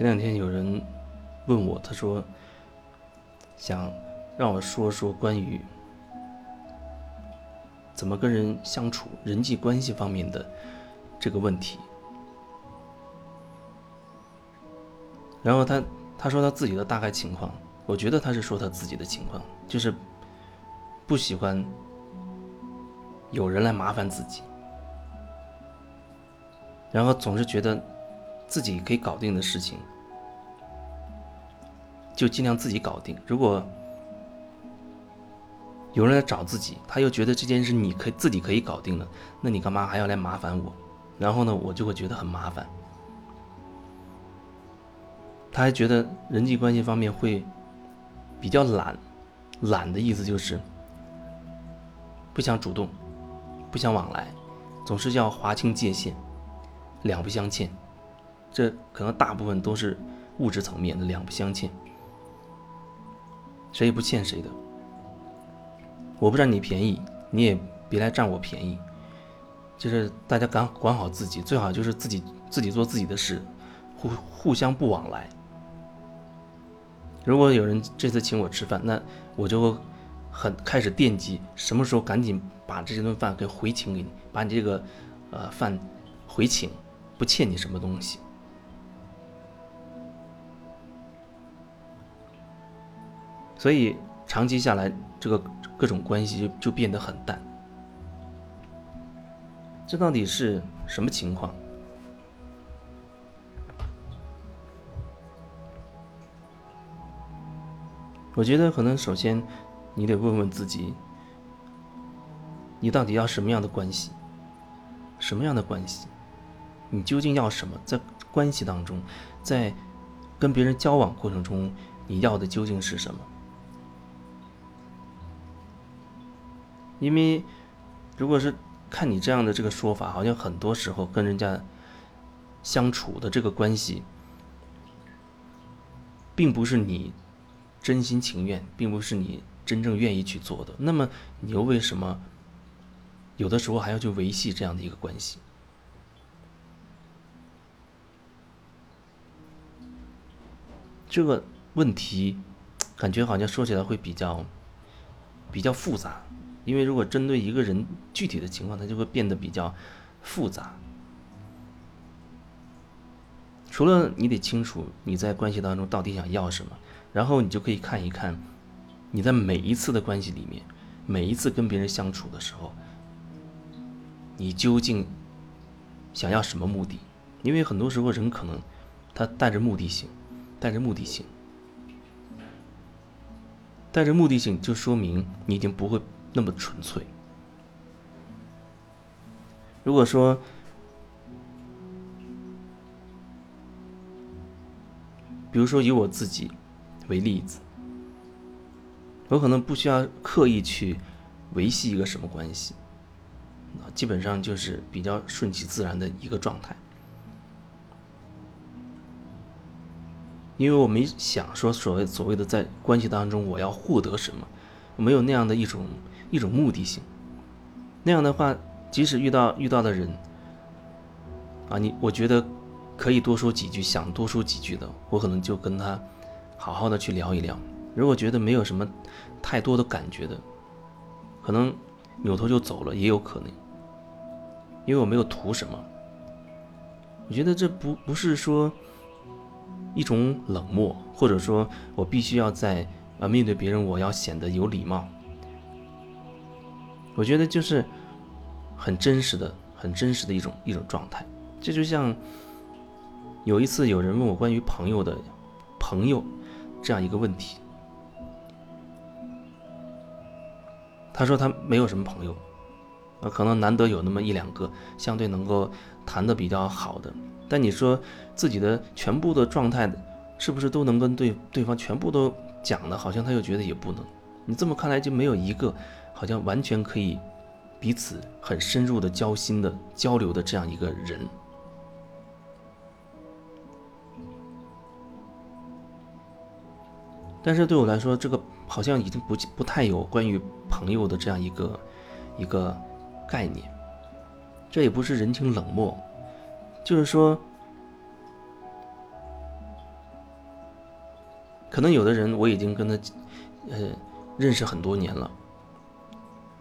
[0.00, 0.80] 前两天有人
[1.44, 2.24] 问我，他说
[3.58, 3.92] 想
[4.38, 5.60] 让我说说关于
[7.92, 10.50] 怎么跟人相处、人际关系方面的
[11.18, 11.78] 这个问题。
[15.42, 15.82] 然后他
[16.16, 17.52] 他说他自己的大概情况，
[17.84, 19.94] 我觉得他是说他自己的情况，就是
[21.06, 21.62] 不喜欢
[23.32, 24.42] 有人来麻烦自己，
[26.90, 27.78] 然后总是觉得
[28.46, 29.78] 自己可以搞定的事情，
[32.14, 33.16] 就尽量自己搞定。
[33.26, 33.64] 如果
[35.92, 39.08] 有人来找自己，他又觉得这件事你可以自己可以搞定了，
[39.40, 40.72] 那你干嘛还要来麻烦我？
[41.18, 42.66] 然后呢，我就会觉得很麻烦。
[45.52, 47.44] 他还觉得人际关系方面会
[48.40, 48.96] 比较懒，
[49.62, 50.60] 懒的意思就是
[52.32, 52.88] 不想主动，
[53.70, 54.28] 不想往来，
[54.86, 56.14] 总是要划清界限，
[57.02, 57.68] 两不相欠。
[58.52, 59.98] 这可能大部分都是
[60.38, 61.68] 物质层面的两不相欠，
[63.72, 64.48] 谁也不欠谁的。
[66.18, 68.78] 我不占你便宜，你也别来占我便宜。
[69.78, 73.40] 就是大家管管好自己，最好就是自己自己做自己的事，
[73.96, 75.26] 互互相不往来。
[77.24, 79.00] 如果有人这次请我吃饭，那
[79.36, 79.78] 我就会
[80.30, 84.82] 很开始惦记什么时候赶紧把这顿饭给回请给你，把你这个
[85.30, 85.78] 呃饭
[86.26, 86.70] 回请，
[87.16, 88.18] 不欠你什么东西。
[93.60, 93.94] 所以
[94.26, 95.38] 长期下来，这个
[95.76, 97.38] 各种关系就就变得很淡。
[99.86, 101.54] 这到底是什么情况？
[108.34, 109.42] 我觉得可能首先，
[109.94, 110.94] 你得问问自己，
[112.78, 114.10] 你到底要什么样的关系？
[115.18, 116.08] 什么样的关系？
[116.88, 117.78] 你究竟要什么？
[117.84, 118.00] 在
[118.32, 119.02] 关系当中，
[119.42, 119.70] 在
[120.38, 121.70] 跟别人交往过程中，
[122.06, 123.20] 你要的究竟是什么？
[127.00, 127.42] 因为，
[128.16, 128.54] 如果是
[128.88, 131.60] 看你这样的这个说法，好像很多时候跟人家
[132.62, 134.04] 相处的这个关系，
[136.36, 137.12] 并不是你。
[137.82, 140.74] 真心情愿，并不是你真正愿意去做的。
[140.76, 141.08] 那么，
[141.40, 142.20] 你又为什么
[143.38, 145.38] 有的时候还要去维系这样的一个关系？
[151.08, 152.38] 这个问题
[152.96, 154.44] 感觉好像说起来会比较
[155.50, 156.20] 比较复杂，
[156.64, 159.74] 因为如果针对一个人具体的情况，它就会变得比较
[160.22, 160.74] 复杂。
[163.70, 166.72] 除了你得清楚你在关系当中到底想要什么。
[167.12, 168.40] 然后你就可以看一看，
[169.10, 170.62] 你在每一次的关系里面，
[171.06, 172.72] 每一次跟别人相处的时候，
[174.36, 175.04] 你究竟
[176.14, 177.00] 想要什么目的？
[177.42, 178.60] 因为很多时候人可能
[179.12, 180.08] 他带着目的性，
[180.60, 181.26] 带着目的性，
[183.90, 186.00] 带着目的性，就说明你已经不会
[186.32, 187.06] 那么纯粹。
[189.84, 190.38] 如果说，
[195.52, 196.50] 比如说以我自己。
[197.08, 197.58] 为例子，
[199.28, 200.96] 我可能不需要刻意去
[201.54, 202.72] 维系一个什么关系，
[203.80, 206.76] 啊，基本上就是比较顺其自然的一个状态，
[210.56, 214.46] 因为我没想说所谓所谓的在关系当中我要获得什么，
[214.96, 215.84] 没有那样的一种
[216.30, 217.02] 一种目的性，
[218.02, 218.56] 那样的话，
[218.90, 220.08] 即使遇到遇到的人，
[221.68, 222.44] 啊，你我觉得
[222.96, 226.00] 可以多说几句，想多说几句的，我可能就跟他。
[226.62, 227.58] 好好的去聊一聊，
[227.94, 228.86] 如果觉得没有什么
[229.40, 230.38] 太多的感觉的，
[231.42, 231.74] 可能
[232.22, 233.48] 扭头就走了也有可能，
[234.84, 235.82] 因为我没有图什么。
[237.26, 238.70] 我觉得这不不是说
[239.94, 242.86] 一种冷漠，或者说我必须要在
[243.18, 245.08] 啊面对别人我要显得有礼貌。
[247.20, 247.84] 我觉得就是
[248.78, 251.22] 很真实的、很真实的一种一种状态。
[251.60, 252.16] 这就像
[253.44, 255.14] 有一次有人问我关于朋友的
[255.78, 256.24] 朋友。
[256.82, 257.58] 这样一个问题，
[261.12, 262.34] 他说他没有什么朋友，
[263.20, 265.70] 啊，可能难得有那么一两个相对能够
[266.06, 267.12] 谈的比较好的。
[267.50, 268.00] 但你说
[268.34, 269.92] 自己的全部的状态，
[270.38, 272.96] 是不是都能跟对对方全部都讲呢？
[272.96, 274.02] 好像他又觉得也不能。
[274.46, 275.74] 你这么看来就没有一个
[276.20, 277.18] 好像完全可以
[277.80, 281.26] 彼此很深入的交心的交流的这样一个人。
[287.42, 288.38] 但是对我来说，这个
[288.68, 290.38] 好像已经不不太有关于
[290.68, 291.80] 朋友的这样一个
[292.36, 292.76] 一个
[293.26, 293.64] 概念。
[294.70, 295.96] 这也不是人情冷漠，
[296.84, 297.40] 就是说，
[301.70, 302.94] 可能有的人我已经跟他，
[303.70, 303.88] 呃，
[304.36, 305.30] 认识很多年了，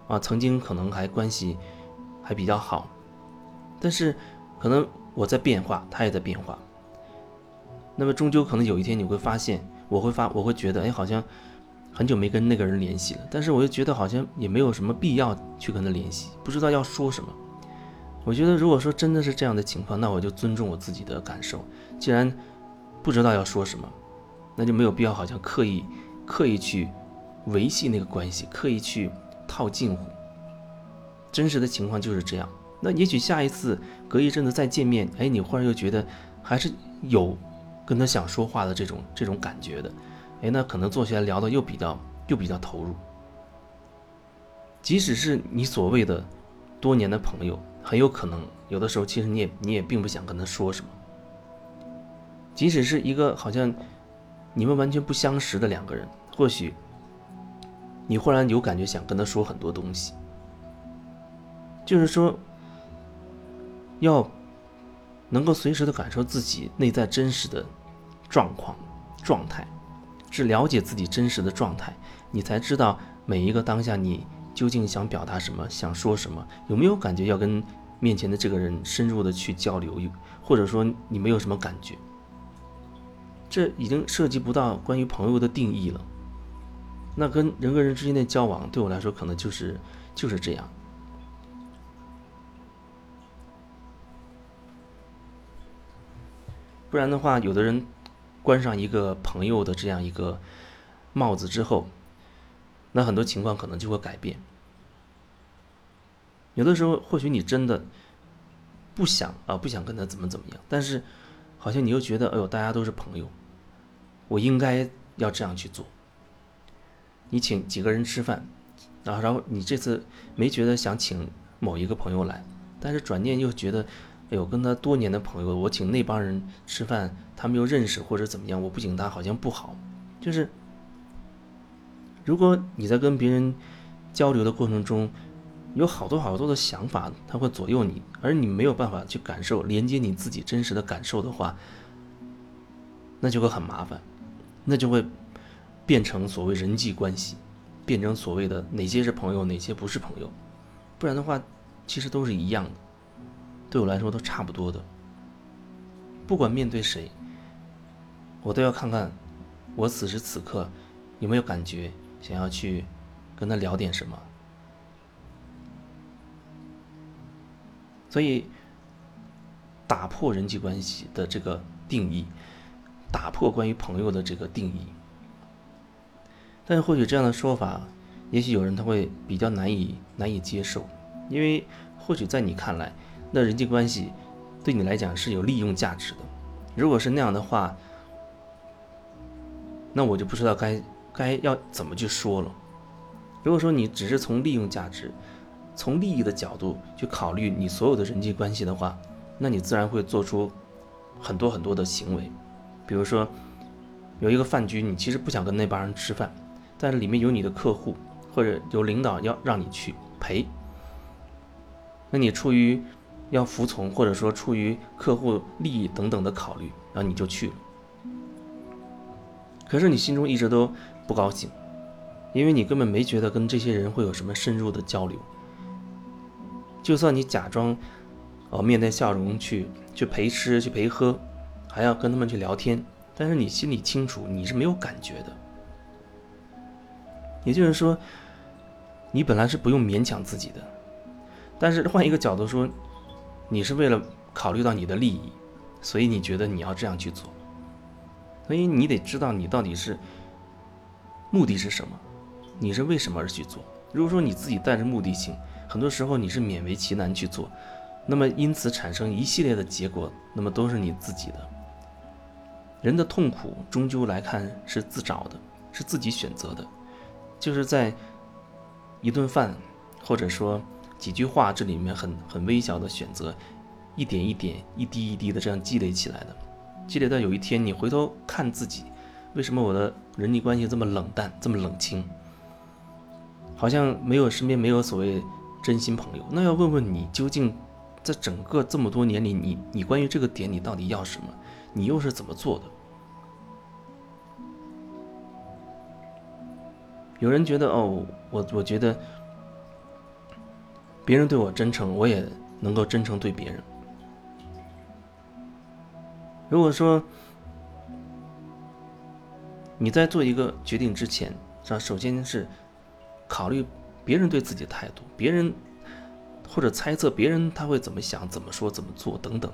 [0.09, 1.57] 啊，曾经可能还关系
[2.21, 2.89] 还比较好，
[3.79, 4.13] 但是
[4.59, 6.57] 可能我在变化，他也在变化。
[7.95, 11.23] 那么终究可能有一天你会发现，我会发，我会觉得，哎，好像
[11.93, 17.29] 很久没跟那个人联系了，但是我又觉得好像也没有什么必要去跟他联系，不知道要说什么。
[18.25, 21.63] 我觉得如果说真的是这样的情况，那我就尊重我自己的感受。
[21.99, 22.35] 既然
[23.03, 23.87] 不知道要说什么，
[24.55, 25.85] 那就没有必要好像刻意
[26.25, 26.89] 刻意去
[27.47, 29.09] 维系那个关系，刻意去
[29.49, 30.05] 套近乎。
[31.31, 32.47] 真实的情况就是这样。
[32.79, 36.05] 那也许下一次隔一阵子再见面，哎，你忽然又觉得
[36.41, 37.35] 还是有。
[37.85, 39.91] 跟他想说话的这种这种感觉的，
[40.43, 42.93] 哎，那可能坐下来聊的又比较又比较投入。
[44.79, 46.23] 即使是你所谓的
[46.79, 50.87] 多年的朋友，很有可能有的时候其实你也你也并不想跟他说什么。
[52.53, 53.73] 即使是一个好像
[54.53, 56.07] 你们完全不相识的两个人，
[56.37, 56.75] 或许
[58.09, 60.11] 你忽然有感觉想跟他说很多东西，
[61.85, 62.37] 就是说
[64.01, 64.29] 要
[65.29, 67.65] 能够随时的感受自己内在真实的。
[68.29, 68.75] 状况、
[69.23, 69.67] 状态，
[70.29, 71.91] 是了解自己真实的状态，
[72.29, 74.23] 你才知道每一个当下你
[74.53, 77.63] 究竟想表达什么，想说什么，有没有感觉要跟
[77.99, 79.99] 面前的这个人深入的去交流，
[80.43, 81.97] 或者说你没有什么感觉，
[83.49, 85.99] 这已经涉及不到关于朋友的定义了。
[87.15, 89.79] 那跟人跟人之间的交往，对我来说可能就是
[90.15, 90.69] 就是这样。
[96.89, 97.85] 不然的话，有的人。
[98.41, 100.39] 关上一个朋友的这样一个
[101.13, 101.87] 帽子之后，
[102.93, 104.39] 那很多情况可能就会改变。
[106.55, 107.83] 有的时候，或许你真的
[108.95, 111.03] 不想啊，不想跟他怎么怎么样，但是
[111.59, 113.29] 好像你又觉得，哎呦，大家都是朋友，
[114.29, 115.85] 我应该要这样去做。
[117.29, 118.45] 你请几个人吃饭，
[119.03, 120.03] 然后然后你这次
[120.35, 121.29] 没觉得想请
[121.59, 122.43] 某一个朋友来，
[122.79, 123.85] 但是转念又觉得。
[124.31, 129.75] 哎呦，跟他多年的朋友，我请那帮人吃饭，他们又认识或者怎么样，我不请他好像不好。
[130.21, 130.47] 就是，
[132.23, 133.55] 如果你在跟别人
[134.13, 135.09] 交流的过程中，
[135.73, 141.57] 有好多好多的想法，他会左右你，而你没有办法去感受、连接你自己真实的感受的话，
[143.19, 143.99] 那就会很麻烦，
[144.63, 145.03] 那就会
[145.89, 147.35] 变成所谓人际关系，
[147.83, 150.31] 变成所谓的哪些是朋友，哪些不是朋友，
[150.99, 151.41] 不然的话，
[151.87, 152.71] 其实都是一样的。
[153.71, 154.79] 对我来说都差不多的，
[156.27, 157.09] 不管面对谁，
[158.43, 159.11] 我都要看看
[159.75, 160.69] 我此时此刻
[161.19, 161.91] 有没有感觉
[162.21, 162.85] 想要去
[163.35, 164.15] 跟他聊点什么。
[168.11, 168.45] 所以，
[169.87, 172.27] 打破人际关系的这个定义，
[173.11, 174.85] 打破关于朋友的这个定义。
[176.69, 177.81] 但或许这样的说法，
[178.29, 180.87] 也许有人他会比较难以难以接受，
[181.27, 181.65] 因为
[181.97, 182.93] 或许在你看来。
[183.31, 184.11] 那人际关系
[184.63, 186.19] 对你来讲是有利用价值的，
[186.75, 187.75] 如果是那样的话，
[189.93, 190.79] 那我就不知道该
[191.11, 192.51] 该要怎么去说了。
[193.43, 195.11] 如果说你只是从利用价值、
[195.75, 198.95] 从利益的角度去考虑你所有的人际关系的话，
[199.39, 200.51] 那你自然会做出
[201.19, 202.31] 很多很多的行为。
[202.85, 203.27] 比如说，
[204.19, 206.31] 有一个饭局，你其实不想跟那帮人吃饭，
[206.79, 207.93] 但是里面有你的客户
[208.33, 210.47] 或者有领导要让你去陪，
[212.09, 212.81] 那你出于
[213.29, 217.53] 要服从，或者说出于客户利益等等的考虑，然后你就去了。
[219.67, 220.71] 可是你心中一直都
[221.05, 221.49] 不高兴，
[222.33, 225.19] 因为你根本没觉得跟这些人会有什么深入的交流。
[226.81, 227.75] 就算你假装，
[228.49, 231.19] 哦，面带笑容去去陪吃去陪喝，
[231.69, 232.83] 还要跟他们去聊天，
[233.15, 235.37] 但是你心里清楚你是没有感觉的。
[237.49, 237.97] 也就是说，
[239.11, 240.61] 你本来是不用勉强自己的，
[241.59, 242.69] 但是换一个角度说。
[243.51, 243.99] 你是为了
[244.31, 245.31] 考虑到你的利益，
[245.81, 247.33] 所以你觉得你要这样去做，
[248.45, 249.97] 所以你得知道你到底是
[251.31, 251.99] 目的是什么，
[252.59, 253.63] 你是为什么而去做。
[253.91, 255.35] 如果说你自己带着目的性，
[255.67, 257.49] 很多时候你是勉为其难去做，
[258.05, 261.49] 那么因此产生一系列的结果，那么都是你自己的。
[262.83, 265.39] 人的痛苦终究来看是自找的，
[265.71, 266.63] 是自己选择的，
[267.39, 267.93] 就是在
[269.01, 269.55] 一顿饭，
[270.03, 270.61] 或者说。
[270.99, 273.33] 几句话，这里面很很微小的选择，
[273.95, 276.35] 一点一点、一滴一滴的这样积累起来的，
[276.89, 278.83] 积累到有一天你回头看自己，
[279.33, 282.03] 为什么我的人际关系这么冷淡、这么冷清？
[283.55, 285.23] 好像没有身边没有所谓
[285.63, 286.25] 真心朋友。
[286.29, 287.55] 那要问问你，究竟
[288.03, 291.27] 在整个这么多年里，你你关于这个点，你到底要什么？
[291.71, 292.65] 你又是怎么做的？
[297.19, 298.97] 有人觉得哦，我我觉得
[301.05, 302.25] 别人对我真诚，我也
[302.59, 303.61] 能够真诚对别人。
[306.49, 307.03] 如果说
[309.77, 311.31] 你在做一个决定之前，
[311.63, 311.79] 是吧？
[311.79, 312.47] 首先是
[313.27, 313.65] 考虑
[314.03, 315.53] 别人对自己的态度，别人
[316.47, 319.51] 或者猜测别人他会怎么想、怎么说、怎么做等等，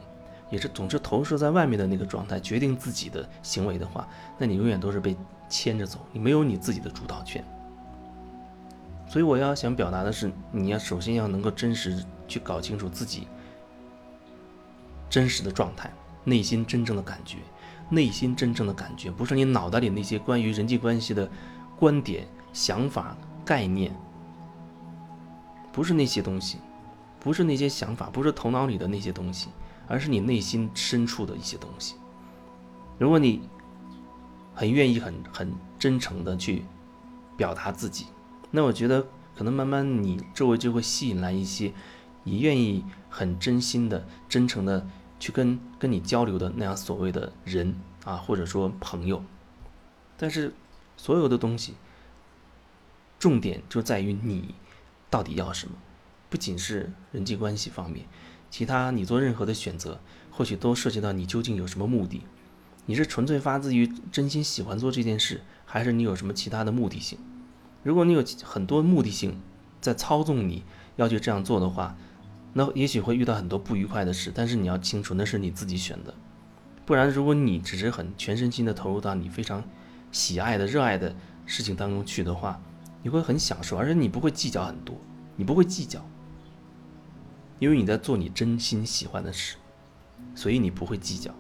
[0.50, 4.08] 也是总是投射在外面的那个状态决定自己的行为的话，
[4.38, 5.16] 那你永远都是被
[5.50, 7.44] 牵着走，你没有你自己的主导权。
[9.08, 13.28] 所以我要想表达的是，你要首先要能够真实去搞清楚自己
[15.10, 15.92] 真实的状态。
[16.28, 17.38] 内心真正的感觉，
[17.88, 21.30] 内心真正的感觉，不是你脑袋里那些关于人际关系的
[21.78, 23.96] 观点、想法、概念，
[25.72, 26.58] 不是那些东西，
[27.20, 29.50] 不是那些想法，不是头脑里的那些东西，
[29.88, 31.94] 而是你内心深处的一些东西。
[32.98, 33.48] 如果你
[34.56, 36.66] 很愿意、很很真诚的去
[37.38, 38.08] 表达自己，
[38.56, 41.72] 那我觉得可能慢慢你周围就会吸引来一些
[42.24, 44.88] 你愿意很真心的、真诚的。
[45.18, 49.24] 去跟跟你交流的那样所谓的人啊，或者说朋友，
[50.18, 50.54] 但是
[50.98, 51.74] 所有的东西，
[53.18, 54.54] 重点就在于你
[55.10, 55.76] 到底要什么，
[56.30, 58.06] 不仅是人际关系方面，
[58.52, 62.22] 其他你做任何的选择，或许都涉及到你究竟有什么目的，
[62.86, 67.18] 你是纯粹发自于真心喜欢做这件事，还是你有什么其他的目的性？
[67.86, 69.40] 如果你有很多目的性
[69.80, 70.66] 在操纵你
[70.98, 71.96] 要去这样做的话。
[72.58, 76.14] 那也许会遇到很多不愉快的事，但是你要清楚，那是你自己选的。
[76.86, 79.62] 不然，如果你只是很全身心的投入到你非常
[80.10, 81.14] 喜爱的、热爱的
[81.46, 82.58] 事情当中去的话，
[83.04, 84.96] 你会很享受，而且你不会计较很多，
[85.36, 86.00] 你不会计较，
[87.60, 89.58] 因为你在做你真心喜欢的事，
[90.34, 91.36] 所以你不会计较。